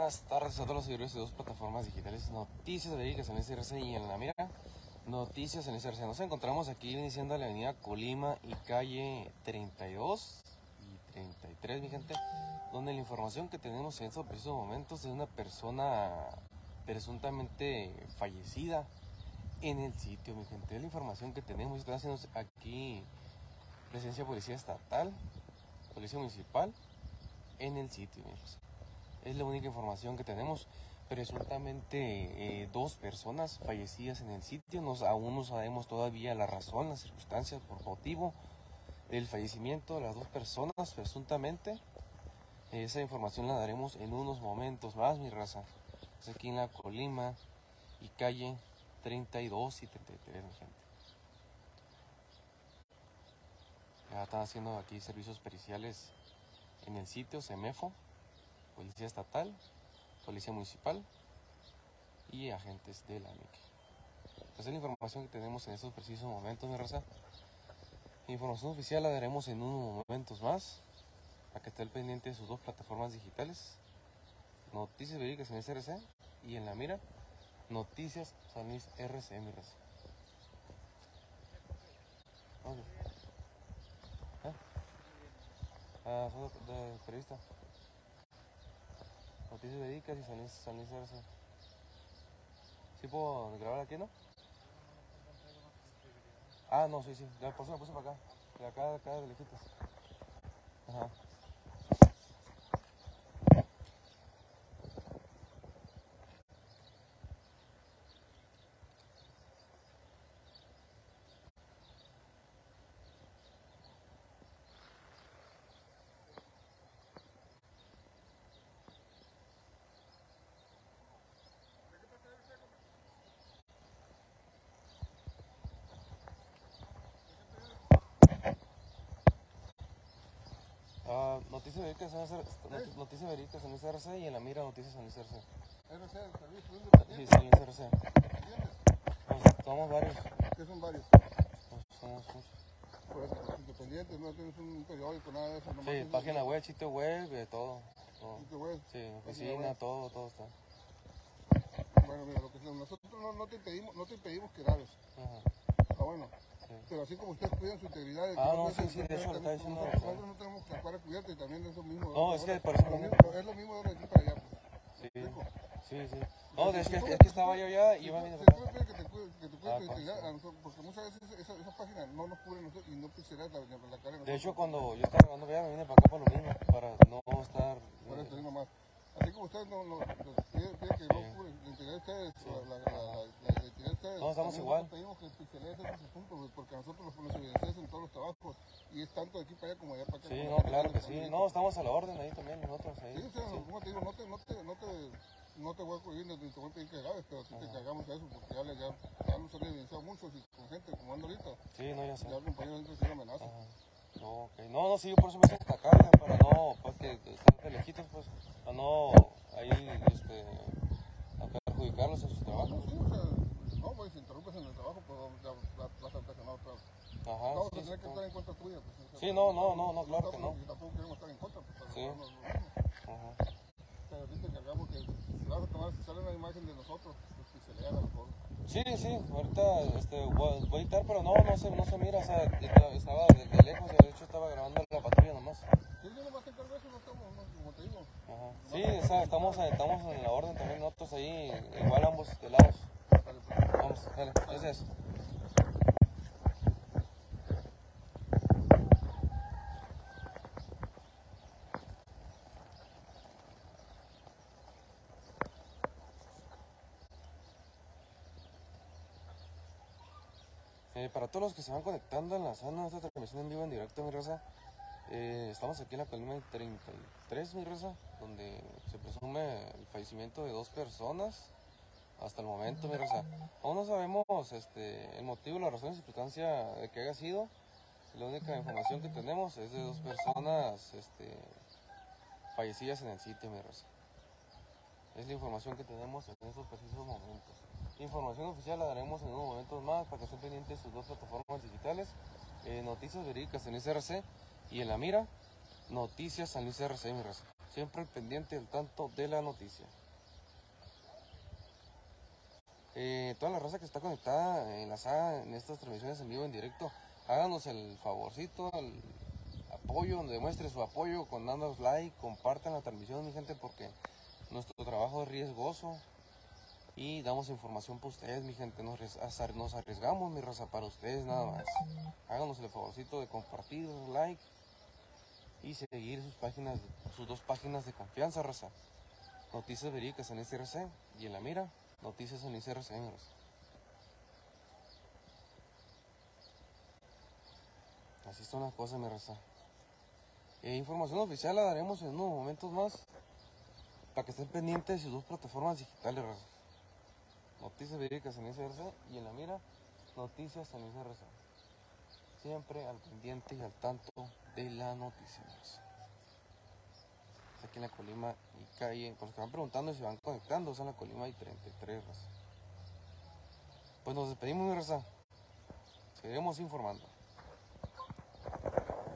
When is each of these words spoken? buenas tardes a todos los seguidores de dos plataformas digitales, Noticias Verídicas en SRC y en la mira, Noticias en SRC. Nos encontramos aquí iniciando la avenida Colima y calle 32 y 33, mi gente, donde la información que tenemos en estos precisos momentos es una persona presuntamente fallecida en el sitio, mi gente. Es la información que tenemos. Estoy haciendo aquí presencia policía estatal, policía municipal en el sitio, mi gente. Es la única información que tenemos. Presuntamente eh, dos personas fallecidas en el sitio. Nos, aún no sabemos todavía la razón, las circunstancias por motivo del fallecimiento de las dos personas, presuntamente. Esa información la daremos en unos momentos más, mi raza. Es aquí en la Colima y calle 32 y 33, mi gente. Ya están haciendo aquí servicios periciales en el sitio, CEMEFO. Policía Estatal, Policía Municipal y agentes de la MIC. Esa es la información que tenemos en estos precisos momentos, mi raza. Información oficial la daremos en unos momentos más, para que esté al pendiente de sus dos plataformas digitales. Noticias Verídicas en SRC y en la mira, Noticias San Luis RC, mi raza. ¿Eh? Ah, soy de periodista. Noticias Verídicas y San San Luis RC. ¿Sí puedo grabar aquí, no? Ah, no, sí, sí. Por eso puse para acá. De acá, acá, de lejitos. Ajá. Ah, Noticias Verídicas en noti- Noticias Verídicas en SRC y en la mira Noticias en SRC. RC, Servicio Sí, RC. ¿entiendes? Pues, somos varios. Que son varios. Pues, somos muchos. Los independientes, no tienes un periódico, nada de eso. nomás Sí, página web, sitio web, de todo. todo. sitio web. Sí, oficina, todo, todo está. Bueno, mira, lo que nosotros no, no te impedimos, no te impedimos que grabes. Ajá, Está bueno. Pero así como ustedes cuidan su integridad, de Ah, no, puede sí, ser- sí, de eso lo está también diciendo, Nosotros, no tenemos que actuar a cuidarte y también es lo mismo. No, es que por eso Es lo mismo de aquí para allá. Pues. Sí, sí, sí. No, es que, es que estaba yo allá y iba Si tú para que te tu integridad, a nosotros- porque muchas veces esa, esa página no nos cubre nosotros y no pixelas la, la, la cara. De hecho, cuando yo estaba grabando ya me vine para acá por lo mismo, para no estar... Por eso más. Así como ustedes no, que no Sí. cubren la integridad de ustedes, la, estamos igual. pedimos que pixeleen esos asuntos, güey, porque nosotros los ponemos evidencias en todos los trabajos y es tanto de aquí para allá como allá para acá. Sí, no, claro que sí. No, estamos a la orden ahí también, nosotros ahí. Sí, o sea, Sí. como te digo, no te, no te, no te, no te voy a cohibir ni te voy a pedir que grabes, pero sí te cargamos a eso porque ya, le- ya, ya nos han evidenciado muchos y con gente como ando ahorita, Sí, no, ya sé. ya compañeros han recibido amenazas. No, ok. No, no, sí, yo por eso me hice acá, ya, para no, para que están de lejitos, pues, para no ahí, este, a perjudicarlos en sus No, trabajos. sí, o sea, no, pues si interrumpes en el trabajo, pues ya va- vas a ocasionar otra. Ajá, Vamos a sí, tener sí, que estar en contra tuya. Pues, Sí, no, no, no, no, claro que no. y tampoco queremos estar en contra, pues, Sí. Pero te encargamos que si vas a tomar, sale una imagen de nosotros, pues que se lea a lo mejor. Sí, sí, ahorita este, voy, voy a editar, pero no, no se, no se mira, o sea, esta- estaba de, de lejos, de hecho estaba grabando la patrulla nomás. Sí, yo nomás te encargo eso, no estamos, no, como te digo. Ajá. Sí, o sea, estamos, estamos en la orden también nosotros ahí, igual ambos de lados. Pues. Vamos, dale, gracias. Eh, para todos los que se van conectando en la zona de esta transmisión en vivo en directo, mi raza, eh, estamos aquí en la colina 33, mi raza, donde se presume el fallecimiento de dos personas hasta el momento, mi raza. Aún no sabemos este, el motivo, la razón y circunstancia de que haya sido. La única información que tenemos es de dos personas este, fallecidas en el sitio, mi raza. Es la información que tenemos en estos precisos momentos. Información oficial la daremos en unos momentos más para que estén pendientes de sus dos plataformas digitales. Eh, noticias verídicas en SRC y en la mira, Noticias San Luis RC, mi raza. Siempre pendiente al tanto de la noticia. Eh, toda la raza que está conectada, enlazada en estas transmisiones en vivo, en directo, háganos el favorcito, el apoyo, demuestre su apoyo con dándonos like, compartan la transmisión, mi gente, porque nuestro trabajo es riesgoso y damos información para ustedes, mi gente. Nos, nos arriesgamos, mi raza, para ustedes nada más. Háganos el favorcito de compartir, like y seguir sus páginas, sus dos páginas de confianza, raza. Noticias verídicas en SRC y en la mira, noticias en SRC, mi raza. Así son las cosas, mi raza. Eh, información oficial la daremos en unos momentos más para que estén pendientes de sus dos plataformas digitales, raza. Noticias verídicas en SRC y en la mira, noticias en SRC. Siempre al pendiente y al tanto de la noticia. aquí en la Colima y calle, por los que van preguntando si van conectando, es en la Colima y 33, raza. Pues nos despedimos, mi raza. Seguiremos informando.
buenas 0.00 0.22
tardes 0.22 0.58
a 0.58 0.62
todos 0.62 0.76
los 0.76 0.84
seguidores 0.84 1.12
de 1.12 1.20
dos 1.20 1.30
plataformas 1.32 1.84
digitales, 1.84 2.30
Noticias 2.30 2.96
Verídicas 2.96 3.28
en 3.28 3.36
SRC 3.36 3.80
y 3.80 3.96
en 3.96 4.08
la 4.08 4.16
mira, 4.16 4.34
Noticias 5.06 5.68
en 5.68 5.78
SRC. 5.78 6.06
Nos 6.06 6.20
encontramos 6.20 6.70
aquí 6.70 6.96
iniciando 6.96 7.36
la 7.36 7.44
avenida 7.44 7.74
Colima 7.74 8.38
y 8.42 8.54
calle 8.66 9.30
32 9.44 10.42
y 10.80 11.12
33, 11.12 11.82
mi 11.82 11.90
gente, 11.90 12.14
donde 12.72 12.94
la 12.94 12.98
información 12.98 13.50
que 13.50 13.58
tenemos 13.58 14.00
en 14.00 14.06
estos 14.06 14.24
precisos 14.24 14.54
momentos 14.54 15.00
es 15.00 15.12
una 15.12 15.26
persona 15.26 16.08
presuntamente 16.86 17.92
fallecida 18.16 18.86
en 19.60 19.80
el 19.80 19.92
sitio, 19.98 20.34
mi 20.34 20.46
gente. 20.46 20.76
Es 20.76 20.80
la 20.80 20.86
información 20.86 21.34
que 21.34 21.42
tenemos. 21.42 21.78
Estoy 21.78 21.96
haciendo 21.96 22.18
aquí 22.32 23.04
presencia 23.90 24.24
policía 24.24 24.54
estatal, 24.54 25.12
policía 25.92 26.18
municipal 26.18 26.72
en 27.58 27.76
el 27.76 27.90
sitio, 27.90 28.24
mi 28.24 28.30
gente. 28.30 28.69
Es 29.24 29.36
la 29.36 29.44
única 29.44 29.66
información 29.66 30.16
que 30.16 30.24
tenemos. 30.24 30.66
Presuntamente 31.08 31.98
eh, 31.98 32.68
dos 32.72 32.94
personas 32.94 33.58
fallecidas 33.58 34.20
en 34.20 34.30
el 34.30 34.42
sitio. 34.42 34.80
Nos, 34.80 35.02
aún 35.02 35.34
no 35.34 35.44
sabemos 35.44 35.88
todavía 35.88 36.34
la 36.34 36.46
razón, 36.46 36.88
las 36.88 37.00
circunstancias 37.00 37.60
por 37.68 37.82
motivo 37.84 38.32
del 39.10 39.26
fallecimiento 39.26 39.96
de 39.96 40.02
las 40.02 40.14
dos 40.14 40.28
personas, 40.28 40.94
presuntamente. 40.94 41.78
Esa 42.72 43.00
información 43.00 43.48
la 43.48 43.54
daremos 43.54 43.96
en 43.96 44.12
unos 44.12 44.40
momentos 44.40 44.94
más, 44.94 45.18
mi 45.18 45.28
raza. 45.30 45.64
Es 46.20 46.28
aquí 46.28 46.48
en 46.48 46.56
la 46.56 46.68
Colima 46.68 47.34
y 48.00 48.08
calle 48.10 48.56
32 49.02 49.82
y 49.82 49.86
33, 49.86 50.44
mi 50.44 50.52
gente. 50.52 50.80
Ya 54.12 54.22
están 54.22 54.40
haciendo 54.42 54.78
aquí 54.78 55.00
servicios 55.00 55.38
periciales 55.38 56.10
en 56.86 56.96
el 56.96 57.06
sitio, 57.06 57.42
CEMEFO. 57.42 57.92
Policía 58.80 59.06
Estatal, 59.06 59.54
Policía 60.24 60.54
Municipal 60.54 61.04
y 62.30 62.48
agentes 62.48 63.06
de 63.08 63.20
la 63.20 63.28
MIC. 63.28 63.54
Esa 64.54 64.60
es 64.60 64.66
la 64.68 64.72
información 64.72 65.24
que 65.24 65.32
tenemos 65.32 65.68
en 65.68 65.74
estos 65.74 65.92
precisos 65.92 66.24
momentos, 66.24 66.66
mi 66.66 66.78
raza. 66.78 67.02
Información 68.26 68.72
oficial 68.72 69.02
la 69.02 69.10
daremos 69.10 69.48
en 69.48 69.60
unos 69.60 70.06
momentos 70.08 70.40
más, 70.40 70.80
para 71.52 71.62
que 71.62 71.68
esté 71.68 71.82
al 71.82 71.90
pendiente 71.90 72.30
de 72.30 72.34
sus 72.34 72.48
dos 72.48 72.58
plataformas 72.60 73.12
digitales. 73.12 73.76
Noticias 74.72 75.18
Verídicas 75.18 75.50
en 75.50 75.62
SRC 75.62 76.02
y 76.46 76.56
en 76.56 76.64
la 76.64 76.74
mira, 76.74 76.98
Noticias 77.68 78.34
San 78.54 78.66
Luis 78.68 78.88
RC, 78.96 79.40
mi 79.40 79.50
raza. 79.50 79.74
¿Eh? 84.44 84.52
Ah, 86.06 86.30
soy 86.32 86.48
de 86.66 86.98
periodista. 87.04 87.36
Noticias 89.50 89.80
Verídicas 89.80 90.16
y 90.16 90.22
San 90.22 90.48
San 90.48 90.76
Luis 90.76 90.90
RC. 90.92 91.14
¿Sí 93.00 93.08
puedo 93.08 93.58
grabar 93.58 93.80
aquí, 93.80 93.98
no? 93.98 94.08
Ah, 96.70 96.86
no, 96.88 97.02
sí, 97.02 97.14
sí. 97.14 97.24
Por 97.40 97.66
eso 97.66 97.78
puse 97.78 97.92
para 97.92 98.10
acá. 98.10 98.20
De 98.58 98.66
acá, 98.66 98.94
acá, 98.94 99.14
de 99.16 99.26
lejitos. 99.26 99.60
Ajá. 100.88 101.08
Ah, 131.12 131.40
Noticias 131.70 132.12
Verídicas 132.12 132.12
en 132.12 132.72
noti- 132.72 132.96
Noticias 132.96 133.30
Verídicas 133.30 133.64
en 133.64 133.78
SRC 133.78 134.18
y 134.18 134.26
en 134.26 134.32
la 134.32 134.40
mira 134.40 134.62
Noticias 134.62 134.92
en 134.96 135.06
SRC. 135.06 135.36
RC, 135.90 136.18
Servicio 136.40 136.80
Sí, 137.14 137.22
RC. 137.62 137.84
¿entiendes? 137.84 138.70
Pues, 139.28 139.40
somos 139.64 139.88
varios. 139.90 140.16
Que 140.56 140.66
son 140.66 140.80
varios. 140.80 141.06
Pues, 141.10 141.82
somos 142.00 142.26
muchos. 142.26 142.44
Los 143.14 143.58
independientes, 143.60 144.18
no 144.18 144.32
tienes 144.32 144.58
un 144.58 144.84
periódico, 144.88 145.30
nada 145.30 145.46
de 145.48 145.58
eso. 145.58 145.72
nomás 145.72 145.94
Sí, 145.94 146.04
página 146.10 146.42
web, 146.44 146.64
sitio 146.64 146.88
web, 146.90 147.28
de 147.28 147.46
todo. 147.46 147.82
todo. 148.18 148.38
sitio 148.40 148.58
web. 148.58 148.80
Sí, 148.90 149.12
oficina, 149.24 149.74
todo, 149.76 150.10
todo 150.10 150.26
está. 150.26 150.44
Bueno, 152.06 152.24
mira, 152.26 152.40
lo 152.40 152.50
que 152.50 152.58
nosotros 152.58 153.12
no, 153.12 153.32
no 153.32 153.46
te 153.46 153.54
impedimos, 153.56 153.94
no 153.94 154.06
te 154.06 154.14
impedimos 154.14 154.50
que 154.52 154.64
grabes. 154.64 154.88
Ajá, 155.16 155.84
Está 155.88 156.02
bueno. 156.04 156.26
Pero 156.88 157.02
así 157.02 157.16
como 157.16 157.32
ustedes 157.32 157.52
cuidan 157.58 157.78
su 157.80 157.86
integridad, 157.86 158.26
de 158.28 158.34
Ah, 158.38 158.52
no, 158.54 158.62
puede 158.64 158.74
sí, 158.74 158.82
ser- 158.82 158.90
sí, 158.90 159.02
de 159.02 159.14
eso 159.14 159.14
lo 159.14 159.18
está 159.18 159.32
también 159.32 159.58
diciendo, 159.58 159.80
Nosotros, 159.92 160.26
no 160.26 160.34
tenemos 160.34 160.62
que 160.64 160.74
actuar 160.74 160.94
a 160.94 160.98
cuidarte 160.98 161.32
y 161.32 161.36
también 161.36 161.66
es 161.66 161.76
lo 161.76 161.82
mismo. 161.82 162.10
No, 162.10 162.34
es 162.34 162.44
que 162.44 162.60
por 162.60 162.74
eso 162.74 162.86
Es 163.34 163.44
lo 163.44 163.54
mismo 163.54 163.82
de 163.82 163.90
aquí 163.92 164.06
para 164.06 164.22
allá. 164.22 164.34
Pues. 164.34 164.50
Sí, 165.00 165.08
sí, 165.88 166.08
sí. 166.08 166.16
No, 166.56 166.70
es 166.70 166.88
que, 166.88 166.96
es 166.96 167.18
que 167.18 167.26
estaba 167.28 167.56
yo 167.56 167.66
allá 167.66 167.96
y 167.96 168.06
iba 168.06 168.22
Si 168.22 168.30
tú 168.38 168.44
para 168.44 168.84
que 168.84 168.92
te 168.94 169.04
tu 169.04 169.82
integridad, 169.82 170.18
a 170.24 170.32
nosotros- 170.32 170.60
porque 170.62 170.82
muchas 170.82 171.04
veces 171.04 171.40
esa, 171.40 171.54
esa 171.54 171.76
página 171.76 172.06
no 172.06 172.26
nos 172.26 172.38
cubre 172.40 172.60
nosotros 172.60 172.88
y 172.88 172.96
no 172.96 173.08
pixelas 173.08 173.50
la, 173.50 173.60
la, 173.60 173.76
la 173.78 173.98
cara. 173.98 174.18
De 174.18 174.34
hecho, 174.34 174.54
cuando 174.54 174.94
yo 174.96 175.02
estaba 175.04 175.18
grabando 175.22 175.46
ya 175.50 175.62
me 175.62 175.70
vine 175.70 175.84
para 175.84 175.94
acá 175.94 176.08
por 176.10 176.20
lo 176.20 176.26
mismo, 176.26 176.52
para 176.66 176.96
no 177.08 177.42
estar... 177.42 177.78
Por 178.06 178.18
eso 178.18 178.50
más. 178.52 178.68
Así 179.18 179.32
como 179.32 179.44
ustedes 179.46 179.66
no, 179.68 179.82
que 180.98 181.04
no 181.06 181.20
Sí. 181.20 181.36
cubren 181.36 181.60
la 181.62 181.68
integridad 181.70 181.92
de 181.92 181.98
ustedes, 181.98 182.34
la, 182.68 183.19
estamos 184.48 184.58
igual. 184.58 184.86
pedimos 184.88 185.18
que 185.18 185.28
pixeleen 185.30 185.74
esos 185.74 185.86
asuntos, 185.86 186.38
güey, 186.38 186.50
porque 186.54 186.74
nosotros 186.76 187.04
los 187.06 187.14
ponemos 187.14 187.36
evidencias 187.36 187.76
en 187.76 187.86
todos 187.88 188.02
los 188.02 188.10
trabajos 188.12 188.56
y 188.92 189.02
es 189.02 189.08
tanto 189.10 189.38
de 189.38 189.44
aquí 189.44 189.54
para 189.54 189.72
allá 189.72 189.80
como 189.80 189.94
allá 189.94 190.04
para 190.06 190.18
acá. 190.18 190.28
Sí, 190.28 190.42
no, 190.48 190.56
claro 190.58 190.92
que 190.92 191.00
sí. 191.00 191.20
No, 191.30 191.46
estamos 191.46 191.76
a 191.78 191.82
la 191.82 191.90
orden 191.90 192.20
ahí 192.20 192.30
también, 192.30 192.60
nosotros 192.60 192.98
ahí. 193.02 193.14
Sí, 193.16 193.26
o 193.26 193.30
sea, 193.30 193.42
Sí. 193.50 193.62
como 193.66 193.80
te 193.80 193.86
digo, 193.86 194.00
no 194.00 194.12
te, 194.12 194.26
no 194.26 194.38
te, 194.38 194.54
no 194.64 194.74
te, 194.76 195.10
no 195.56 195.74
te 195.74 195.82
voy 195.82 195.98
a 195.98 196.02
cohibir 196.02 196.26
ni 196.26 196.36
te 196.38 196.60
voy 196.60 196.70
a 196.70 196.74
pedir 196.74 196.88
que 196.88 197.02
grabes, 197.02 197.24
pero 197.28 197.44
sí 197.44 197.54
te 197.60 197.66
cargamos 197.68 198.08
a 198.08 198.14
eso 198.14 198.26
porque 198.32 198.54
ya, 198.54 198.62
le- 198.64 198.76
ya, 198.76 198.94
ya 199.28 199.38
nos 199.38 199.54
han 199.54 199.64
evidenciado 199.66 200.02
muchos 200.02 200.32
y 200.34 200.40
con 200.56 200.68
gente 200.68 200.92
como 200.96 201.14
ando 201.14 201.26
ahorita, 201.26 201.50
Sí, 201.76 201.92
no, 201.94 202.06
ya 202.06 202.16
sé. 202.16 202.24
ya 202.30 202.40
compañeros 202.40 202.80
han 202.80 202.86
recibido 202.86 203.12
amenazas. 203.12 203.50
No, 204.20 204.44
ok. 204.44 204.58
No, 204.70 204.88
no, 204.88 204.98
sí, 204.98 205.08
yo 205.10 205.14
por 205.16 205.30
eso 205.30 205.38
me 205.38 205.46
hice 205.46 205.54
acá, 205.54 205.90
ya, 205.92 206.10
para 206.18 206.36
no, 206.38 206.74
para 206.82 206.94
que 206.98 207.12
están 207.12 207.56
de 207.64 207.70
lejitos, 207.70 208.06
pues, 208.12 208.26
para 208.64 208.76
no 208.76 209.12
ahí, 209.56 209.70
este, 210.12 210.44
a 211.40 211.46
perjudicarlos 211.64 212.22
en 212.22 212.28
sus 212.30 212.38
No, 212.40 212.44
trabajos. 212.46 212.84
sí, 212.88 212.98
o 212.98 213.08
sea, 213.08 213.78
no, 213.80 213.92
pues 213.92 214.12
si 214.12 214.18
interrumpes 214.18 214.54
en 214.56 214.64
el 214.66 214.72
trabajo, 214.74 215.02
pues 215.06 215.42
ya 215.42 215.50
va- 215.80 215.90
vas 216.02 216.14
a 216.14 216.18
ocasionar 216.18 216.54
otra. 216.54 216.72
Ajá, 216.72 217.54
Vamos 217.54 217.66
a 217.72 217.76
sí, 217.76 217.80
tener 217.82 217.98
sí, 217.98 218.02
que 218.02 218.08
estar 218.20 218.24
en 218.24 218.30
contra 218.32 218.54
tuya. 218.54 218.78
Pues, 218.80 219.20
Sí, 219.20 219.32
no, 219.32 219.52
no, 219.52 219.76
no, 219.76 219.92
no, 219.92 220.04
claro 220.04 220.30
que 220.30 220.38
no. 220.38 220.54
y 220.60 220.64
tampoco 220.66 220.92
queremos 220.92 221.14
estar 221.16 221.30
en 221.30 221.36
contra, 221.36 221.60
pues, 221.62 221.94
Sí. 221.94 222.08
Pero 224.10 224.26
te 224.26 224.46
encargamos 224.46 224.88
que 224.88 224.98
si 224.98 225.44
vas 225.48 225.62
a 225.62 225.66
tomar, 225.66 225.92
sale 226.04 226.20
una 226.20 226.32
imagen 226.32 226.66
de 226.66 226.74
nosotros, 226.74 227.14
pues 227.36 227.48
que 227.52 227.72
se 227.72 227.80
lea 227.80 227.90
a 227.90 227.92
lo 227.92 228.02
mejor. 228.02 228.26
Sí, 228.66 228.82
sí, 228.96 229.18
ahorita 229.32 229.80
este, 229.98 230.24
voy, 230.26 230.60
voy 230.68 230.78
a 230.80 230.82
editar, 230.82 231.04
pero 231.06 231.22
no, 231.22 231.34
no 231.34 231.56
se, 231.56 231.70
no 231.70 231.84
se 231.84 231.98
mira, 231.98 232.18
o 232.18 232.24
sea, 232.24 232.44
esta- 232.44 232.88
estaba 232.88 233.26
de, 233.34 233.44
de 233.46 233.62
lejos, 233.62 233.90
de 233.90 234.08
hecho 234.08 234.24
estaba 234.24 234.48
grabando 234.48 234.82
la 234.90 235.00
patrulla 235.00 235.32
nomás. 235.34 235.58
Sí, 236.02 236.08
yo 236.16 236.22
nomás 236.24 236.44
te 236.44 236.50
encargo 236.50 236.76
eso, 236.76 236.88
no 236.90 236.98
estamos, 236.98 237.22
no, 237.36 237.58
como 237.58 237.72
te 237.72 237.82
digo. 237.82 238.00
Ajá. 238.28 238.52
Sí, 238.72 238.82
o 238.84 239.06
sea, 239.06 239.22
estamos, 239.22 239.58
estamos 239.58 240.14
en 240.14 240.22
la 240.22 240.30
orden 240.30 240.54
también 240.56 240.80
nosotros 240.80 241.12
ahí, 241.14 241.52
igual 241.84 242.04
ambos 242.04 242.40
de 242.40 242.50
lados. 242.50 242.76
Pues. 243.08 243.36
Vamos, 243.78 244.06
dale, 244.16 244.32
gracias. 244.48 244.84
Eh, 261.00 261.08
para 261.08 261.28
todos 261.28 261.44
los 261.44 261.54
que 261.54 261.62
se 261.62 261.72
van 261.72 261.80
conectando 261.80 262.36
en 262.36 262.44
la 262.44 262.54
zona 262.54 262.82
de 262.82 262.88
esta 262.88 263.08
transmisión 263.08 263.40
en 263.40 263.48
vivo 263.48 263.64
en 263.64 263.70
directo, 263.70 264.02
mi 264.04 264.10
raza, 264.10 264.42
eh, 265.10 265.48
estamos 265.50 265.80
aquí 265.80 265.94
en 265.94 266.00
la 266.00 266.04
colina 266.04 266.38
33, 266.52 267.54
mi 267.54 267.64
raza, 267.64 267.94
donde 268.20 268.60
se 268.90 268.98
presume 268.98 269.62
el 269.78 269.86
fallecimiento 269.86 270.44
de 270.44 270.52
dos 270.52 270.68
personas 270.68 271.46
hasta 272.20 272.42
el 272.42 272.48
momento, 272.48 272.86
mi 272.86 272.96
raza. 272.98 273.24
Aún 273.62 273.76
no 273.76 273.86
sabemos 273.86 274.52
este, 274.52 275.16
el 275.16 275.24
motivo, 275.24 275.58
la 275.58 275.70
razón 275.70 275.92
y 275.92 275.94
circunstancia 275.94 276.66
de 276.74 276.90
que 276.90 277.00
haya 277.00 277.14
sido. 277.14 277.48
La 278.18 278.26
única 278.26 278.54
información 278.54 279.00
que 279.00 279.08
tenemos 279.08 279.56
es 279.56 279.72
de 279.72 279.82
dos 279.82 279.96
personas 280.00 280.92
este, 280.92 281.34
fallecidas 282.56 283.00
en 283.00 283.08
el 283.08 283.20
sitio, 283.20 283.48
mi 283.48 283.62
raza. 283.62 283.86
Es 285.16 285.26
la 285.26 285.32
información 285.32 285.78
que 285.78 285.84
tenemos 285.84 286.28
en 286.28 286.34
estos 286.46 286.66
precisos 286.66 287.06
momentos. 287.06 287.69
Información 288.00 288.46
oficial 288.46 288.78
la 288.78 288.86
daremos 288.86 289.20
en 289.20 289.28
unos 289.28 289.48
momentos 289.48 289.82
más 289.84 290.06
para 290.06 290.16
que 290.16 290.24
estén 290.24 290.40
pendientes 290.40 290.78
de 290.78 290.82
sus 290.82 290.94
dos 290.94 291.04
plataformas 291.04 291.62
digitales. 291.62 292.08
Eh, 292.64 292.80
noticias 292.82 293.26
verídicas 293.26 293.66
en 293.66 293.78
SRC 293.78 294.24
y 294.70 294.80
en 294.80 294.88
la 294.88 294.96
mira, 294.96 295.26
Noticias 295.90 296.48
San 296.48 296.64
Luis 296.64 296.80
RC, 296.80 297.12
mi 297.12 297.20
raza. 297.22 297.44
Siempre 297.74 298.06
pendiente 298.06 298.56
al 298.56 298.66
tanto 298.68 299.10
de 299.16 299.28
la 299.28 299.42
noticia. 299.42 299.84
Eh, 302.94 303.34
toda 303.38 303.52
la 303.52 303.58
raza 303.58 303.78
que 303.78 303.84
está 303.84 304.00
conectada, 304.00 304.80
enlazada 304.80 305.42
en 305.42 305.52
estas 305.52 305.78
transmisiones 305.78 306.20
en 306.20 306.30
vivo, 306.30 306.44
en 306.46 306.52
directo, 306.52 306.90
háganos 307.28 307.66
el 307.66 307.98
favorcito, 308.02 308.70
el 308.72 308.98
apoyo, 309.74 310.22
demuestre 310.22 310.70
su 310.70 310.80
apoyo 310.80 311.26
con 311.26 311.44
dándonos 311.44 311.78
like, 311.80 312.16
compartan 312.18 312.72
la 312.72 312.80
transmisión, 312.80 313.26
mi 313.26 313.32
gente, 313.32 313.54
porque 313.56 313.90
nuestro 314.50 314.86
trabajo 314.86 315.24
es 315.24 315.28
riesgoso 315.28 315.98
y 316.96 317.22
damos 317.22 317.48
información 317.48 317.98
para 317.98 318.08
ustedes, 318.08 318.44
mi 318.44 318.54
gente. 318.54 318.82
Nos, 318.82 318.98
nos 319.54 319.74
arriesgamos, 319.74 320.32
mi 320.32 320.40
raza, 320.40 320.66
para 320.66 320.86
ustedes 320.86 321.24
nada 321.24 321.46
más. 321.46 321.64
Háganos 322.28 322.58
el 322.58 322.68
favorcito 322.68 323.20
de 323.20 323.28
compartir, 323.28 323.88
like 324.08 324.42
y 325.62 325.74
seguir 325.74 326.22
sus 326.22 326.34
páginas, 326.34 326.80
sus 327.16 327.28
dos 327.28 327.40
páginas 327.40 327.84
de 327.86 327.92
confianza, 327.92 328.42
raza. 328.42 328.68
Noticias 329.52 329.92
verídicas 329.92 330.30
en 330.30 330.44
SRC 330.44 330.88
y 331.18 331.26
en 331.26 331.32
la 331.32 331.40
mira, 331.40 331.70
noticias 332.02 332.42
en 332.44 332.60
SRC, 332.60 332.92
mi 332.92 333.10
raza. 333.10 333.32
Así 338.28 338.44
son 338.44 338.62
las 338.62 338.72
cosas, 338.74 338.98
mi 338.98 339.08
raza. 339.08 339.34
Eh, 340.62 340.76
información 340.76 341.18
oficial 341.20 341.56
la 341.56 341.62
daremos 341.62 342.02
en 342.02 342.08
unos 342.08 342.28
momentos 342.28 342.70
más 342.70 343.04
para 344.14 344.24
que 344.24 344.30
estén 344.30 344.46
pendientes 344.48 344.96
de 344.96 345.02
sus 345.02 345.12
dos 345.12 345.24
plataformas 345.24 345.78
digitales, 345.78 346.24
raza. 346.24 346.59
Noticias 347.60 347.98
verídicas 347.98 348.36
en 348.38 348.52
SRC 348.52 348.80
y 349.12 349.18
en 349.18 349.24
la 349.24 349.32
mira, 349.32 349.58
noticias 350.16 350.72
en 350.72 350.92
SRC. 350.92 351.24
Siempre 352.42 352.88
al 352.88 352.96
pendiente 352.96 353.54
y 353.54 353.60
al 353.60 353.72
tanto 353.74 354.12
de 354.56 354.70
la 354.70 354.94
noticia. 354.94 355.44
aquí 357.62 357.76
en 357.76 357.82
la 357.82 357.88
Colima 357.90 358.34
y 358.58 358.78
calle, 358.78 359.14
por 359.18 359.28
los 359.28 359.34
que 359.34 359.40
van 359.42 359.50
preguntando 359.50 359.92
si 359.92 360.02
van 360.02 360.16
conectando, 360.16 360.72
es 360.72 360.80
en 360.80 360.86
la 360.86 360.92
Colima 360.94 361.28
y 361.28 361.32
33, 361.32 362.06
raza. 362.06 362.28
Pues 364.04 364.16
nos 364.16 364.28
despedimos, 364.30 364.66
mi 364.66 364.74
raza. 364.74 365.04
Seguiremos 366.22 366.58
informando. 366.58 367.09